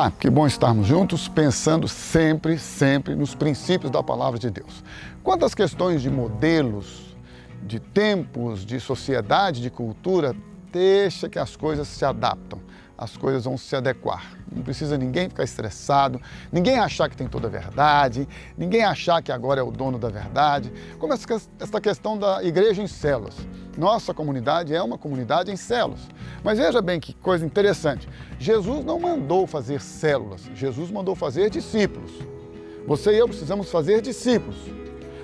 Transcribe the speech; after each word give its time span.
Olá, 0.00 0.10
que 0.10 0.30
bom 0.30 0.46
estarmos 0.46 0.86
juntos 0.86 1.28
pensando 1.28 1.86
sempre, 1.86 2.58
sempre 2.58 3.14
nos 3.14 3.34
princípios 3.34 3.92
da 3.92 4.02
palavra 4.02 4.38
de 4.38 4.48
Deus. 4.48 4.82
Quanto 5.22 5.44
às 5.44 5.54
questões 5.54 6.00
de 6.00 6.08
modelos, 6.08 7.14
de 7.64 7.78
tempos, 7.78 8.64
de 8.64 8.80
sociedade, 8.80 9.60
de 9.60 9.68
cultura, 9.68 10.34
deixa 10.72 11.28
que 11.28 11.38
as 11.38 11.54
coisas 11.54 11.86
se 11.86 12.02
adaptam 12.02 12.58
as 13.00 13.16
coisas 13.16 13.44
vão 13.44 13.56
se 13.56 13.74
adequar. 13.74 14.36
Não 14.54 14.62
precisa 14.62 14.98
ninguém 14.98 15.26
ficar 15.30 15.42
estressado, 15.42 16.20
ninguém 16.52 16.78
achar 16.78 17.08
que 17.08 17.16
tem 17.16 17.26
toda 17.26 17.46
a 17.46 17.50
verdade, 17.50 18.28
ninguém 18.58 18.84
achar 18.84 19.22
que 19.22 19.32
agora 19.32 19.58
é 19.58 19.62
o 19.62 19.70
dono 19.70 19.98
da 19.98 20.10
verdade. 20.10 20.70
Como 20.98 21.14
essa 21.14 21.80
questão 21.80 22.18
da 22.18 22.44
igreja 22.44 22.82
em 22.82 22.86
células. 22.86 23.34
Nossa 23.78 24.12
comunidade 24.12 24.74
é 24.74 24.82
uma 24.82 24.98
comunidade 24.98 25.50
em 25.50 25.56
células. 25.56 26.00
Mas 26.44 26.58
veja 26.58 26.82
bem 26.82 27.00
que 27.00 27.14
coisa 27.14 27.46
interessante. 27.46 28.06
Jesus 28.38 28.84
não 28.84 29.00
mandou 29.00 29.46
fazer 29.46 29.80
células, 29.80 30.42
Jesus 30.54 30.90
mandou 30.90 31.14
fazer 31.16 31.48
discípulos. 31.48 32.12
Você 32.86 33.12
e 33.12 33.18
eu 33.18 33.26
precisamos 33.26 33.70
fazer 33.70 34.02
discípulos. 34.02 34.58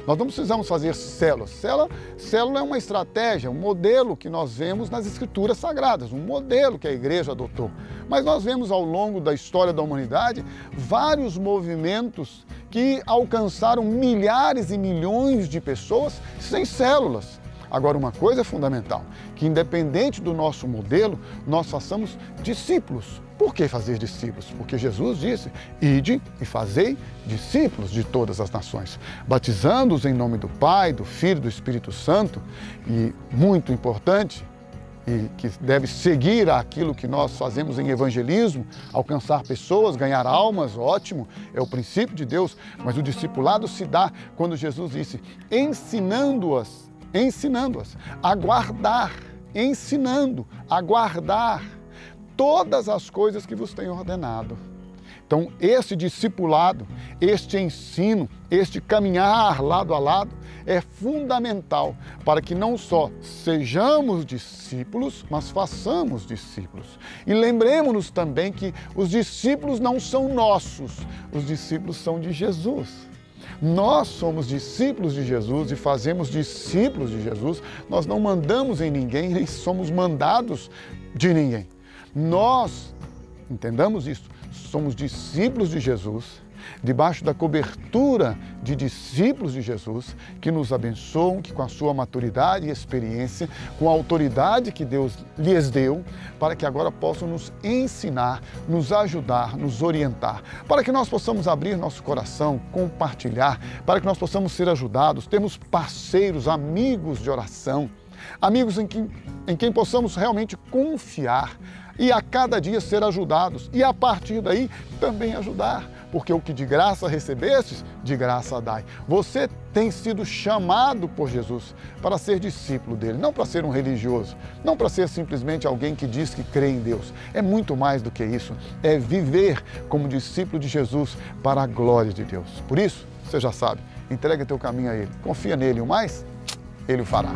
Nós 0.07 0.17
não 0.17 0.27
precisamos 0.27 0.69
fazer 0.69 0.95
células. 0.95 1.51
Célula, 1.51 1.89
célula 2.17 2.61
é 2.61 2.63
uma 2.63 2.79
estratégia, 2.79 3.51
um 3.51 3.55
modelo 3.55 4.17
que 4.17 4.29
nós 4.29 4.53
vemos 4.53 4.89
nas 4.89 5.05
escrituras 5.05 5.59
sagradas, 5.59 6.13
um 6.13 6.19
modelo 6.19 6.79
que 6.79 6.87
a 6.87 6.93
igreja 6.93 7.33
adotou. 7.33 7.71
Mas 8.09 8.25
nós 8.25 8.45
vemos 8.45 8.71
ao 8.71 8.83
longo 8.83 9.21
da 9.21 9.35
história 9.35 9.73
da 9.73 9.83
humanidade 9.83 10.45
vários 10.73 11.37
movimentos 11.37 12.47
que 12.71 13.03
alcançaram 13.05 13.83
milhares 13.83 14.71
e 14.71 14.79
milhões 14.79 15.49
de 15.49 15.61
pessoas 15.61 16.21
sem 16.39 16.65
células. 16.65 17.41
Agora, 17.71 17.97
uma 17.97 18.13
coisa 18.13 18.41
é 18.41 18.45
fundamental, 18.45 19.05
que 19.35 19.47
independente 19.47 20.21
do 20.21 20.33
nosso 20.33 20.67
modelo, 20.67 21.19
nós 21.47 21.71
façamos 21.71 22.19
discípulos. 22.43 23.21
Por 23.39 23.55
que 23.55 23.69
fazer 23.69 23.99
discípulos? 23.99 24.47
Porque 24.57 24.79
Jesus 24.79 25.19
disse, 25.19 25.53
ide 25.81 26.23
e 26.41 26.45
fazei 26.45 26.97
discípulos 27.27 27.91
de 27.91 28.03
todas 28.03 28.41
as 28.41 28.51
nações, 28.51 28.99
batizando-os 29.29 30.07
em 30.07 30.15
nome 30.15 30.39
do 30.39 30.49
Pai, 30.49 30.93
do 30.93 31.05
Filho 31.05 31.39
e 31.39 31.43
do 31.43 31.49
Espírito 31.49 31.93
Santo, 31.93 32.41
e 32.89 33.15
muito 33.31 33.73
importante, 33.73 34.43
e 35.07 35.29
que 35.37 35.49
deve 35.61 35.87
seguir 35.87 36.51
aquilo 36.51 36.95
que 36.95 37.07
nós 37.07 37.39
fazemos 37.39 37.79
em 37.79 37.89
evangelismo, 37.89 38.67
alcançar 38.93 39.43
pessoas, 39.43 39.95
ganhar 39.95 40.27
almas, 40.27 40.77
ótimo, 40.77 41.29
é 41.55 41.61
o 41.61 41.67
princípio 41.67 42.17
de 42.17 42.25
Deus, 42.25 42.57
mas 42.83 42.97
o 42.97 43.03
discipulado 43.03 43.69
se 43.69 43.85
dá 43.85 44.11
quando 44.35 44.57
Jesus 44.57 44.93
disse, 44.93 45.21
ensinando-as 45.51 46.91
ensinando-as 47.17 47.97
a 48.23 48.35
guardar, 48.35 49.13
ensinando 49.55 50.47
a 50.69 50.81
guardar 50.81 51.63
todas 52.37 52.89
as 52.89 53.09
coisas 53.09 53.47
que 53.47 53.55
vos 53.55 53.73
tenho 53.73 53.93
ordenado. 53.93 54.57
Então, 55.27 55.51
este 55.59 55.97
discipulado, 55.97 56.87
este 57.21 57.59
ensino, 57.59 58.29
este 58.49 58.81
caminhar 58.81 59.61
lado 59.61 59.93
a 59.93 59.99
lado 59.99 60.31
é 60.65 60.81
fundamental 60.81 61.97
para 62.25 62.41
que 62.41 62.55
não 62.55 62.79
só 62.79 63.11
sejamos 63.21 64.25
discípulos, 64.25 65.25
mas 65.29 65.51
façamos 65.51 66.25
discípulos. 66.27 66.99
E 67.27 67.35
lembremos-nos 67.35 68.09
também 68.11 68.53
que 68.53 68.73
os 68.95 69.11
discípulos 69.11 69.81
não 69.81 69.99
são 69.99 70.33
nossos, 70.33 70.99
os 71.33 71.45
discípulos 71.45 71.97
são 71.97 72.21
de 72.21 72.31
Jesus. 72.33 73.09
Nós 73.61 74.09
somos 74.09 74.47
discípulos 74.47 75.15
de 75.15 75.25
Jesus 75.25 75.71
e 75.71 75.77
fazemos 75.77 76.29
discípulos 76.29 77.11
de 77.11 77.23
Jesus. 77.23 77.63
Nós 77.89 78.07
não 78.07 78.21
mandamos 78.21 78.81
em 78.81 78.91
ninguém, 78.91 79.31
nem 79.31 79.47
somos 79.47 79.91
mandados 79.91 80.71
de 81.15 81.33
ninguém. 81.33 81.67
Nós, 82.15 82.95
entendamos 83.51 84.07
isso, 84.07 84.29
somos 84.51 84.95
discípulos 84.95 85.71
de 85.71 85.81
Jesus 85.81 86.47
debaixo 86.83 87.25
da 87.25 87.35
cobertura 87.35 88.37
de 88.63 88.75
discípulos 88.75 89.53
de 89.53 89.63
Jesus 89.63 90.17
que 90.41 90.51
nos 90.51 90.73
abençoam, 90.73 91.41
que 91.41 91.53
com 91.53 91.63
a 91.63 91.69
sua 91.69 91.95
maturidade 91.95 92.67
e 92.67 92.71
experiência, 92.71 93.49
com 93.79 93.89
a 93.89 93.93
autoridade 93.93 94.73
que 94.73 94.85
Deus 94.85 95.25
lhes 95.39 95.71
deu, 95.71 96.05
para 96.39 96.57
que 96.57 96.67
agora 96.67 96.91
possam 96.91 97.29
nos 97.29 97.53
ensinar, 97.63 98.43
nos 98.69 98.93
ajudar, 98.93 99.57
nos 99.57 99.83
orientar, 99.83 100.43
para 100.67 100.83
que 100.83 100.93
nós 100.93 101.09
possamos 101.09 101.47
abrir 101.47 101.77
nosso 101.77 102.03
coração, 102.03 102.61
compartilhar, 102.73 103.61
para 103.85 104.01
que 104.01 104.07
nós 104.07 104.19
possamos 104.19 104.53
ser 104.53 104.69
ajudados, 104.69 105.27
termos 105.27 105.57
parceiros, 105.57 106.49
amigos 106.49 107.21
de 107.21 107.31
oração, 107.31 107.89
amigos 108.41 108.79
em 108.79 108.87
quem, 108.87 109.11
em 109.47 109.57
quem 109.57 109.73
possamos 109.73 110.17
realmente 110.17 110.57
confiar 110.71 111.57
e 111.99 112.13
a 112.13 112.21
cada 112.21 112.61
dia 112.61 112.81
ser 112.81 113.03
ajudados 113.03 113.71
e 113.73 113.83
a 113.83 113.93
partir 113.93 114.41
daí 114.41 114.71
também 115.01 115.35
ajudar 115.35 115.97
porque 116.11 116.33
o 116.33 116.41
que 116.41 116.53
de 116.53 116.65
graça 116.65 117.09
recebestes, 117.09 117.85
de 118.03 118.17
graça 118.17 118.61
dai. 118.61 118.85
Você 119.07 119.49
tem 119.73 119.91
sido 119.91 120.25
chamado 120.25 121.09
por 121.09 121.29
Jesus 121.29 121.75
para 122.01 122.17
ser 122.19 122.39
discípulo 122.41 122.97
dele, 122.97 123.19
não 123.19 123.33
para 123.33 123.45
ser 123.45 123.65
um 123.65 123.71
religioso, 123.71 124.37
não 124.65 124.77
para 124.77 124.89
ser 124.89 125.09
simplesmente 125.09 125.67
alguém 125.67 125.95
que 125.95 126.07
diz 126.07 126.35
que 126.35 126.43
crê 126.43 126.71
em 126.71 126.81
Deus. 126.81 127.13
É 127.35 127.43
muito 127.43 127.77
mais 127.77 128.03
do 128.03 128.11
que 128.11 128.25
isso. 128.25 128.55
É 128.83 128.99
viver 128.99 129.63
como 129.89 130.09
discípulo 130.09 130.59
de 130.59 130.69
Jesus 130.69 131.17
para 131.43 131.63
a 131.63 131.67
glória 131.67 132.13
de 132.13 132.25
Deus. 132.25 132.63
Por 132.67 132.79
isso, 132.79 133.07
você 133.25 133.41
já 133.41 133.53
sabe, 133.53 133.81
entrega 134.11 134.47
teu 134.47 134.59
caminho 134.59 134.91
a 134.91 134.95
Ele, 134.95 135.11
confia 135.23 135.57
nele, 135.57 135.81
o 135.81 135.87
mais, 135.87 136.25
Ele 136.89 137.03
o 137.03 137.07
fará. 137.07 137.31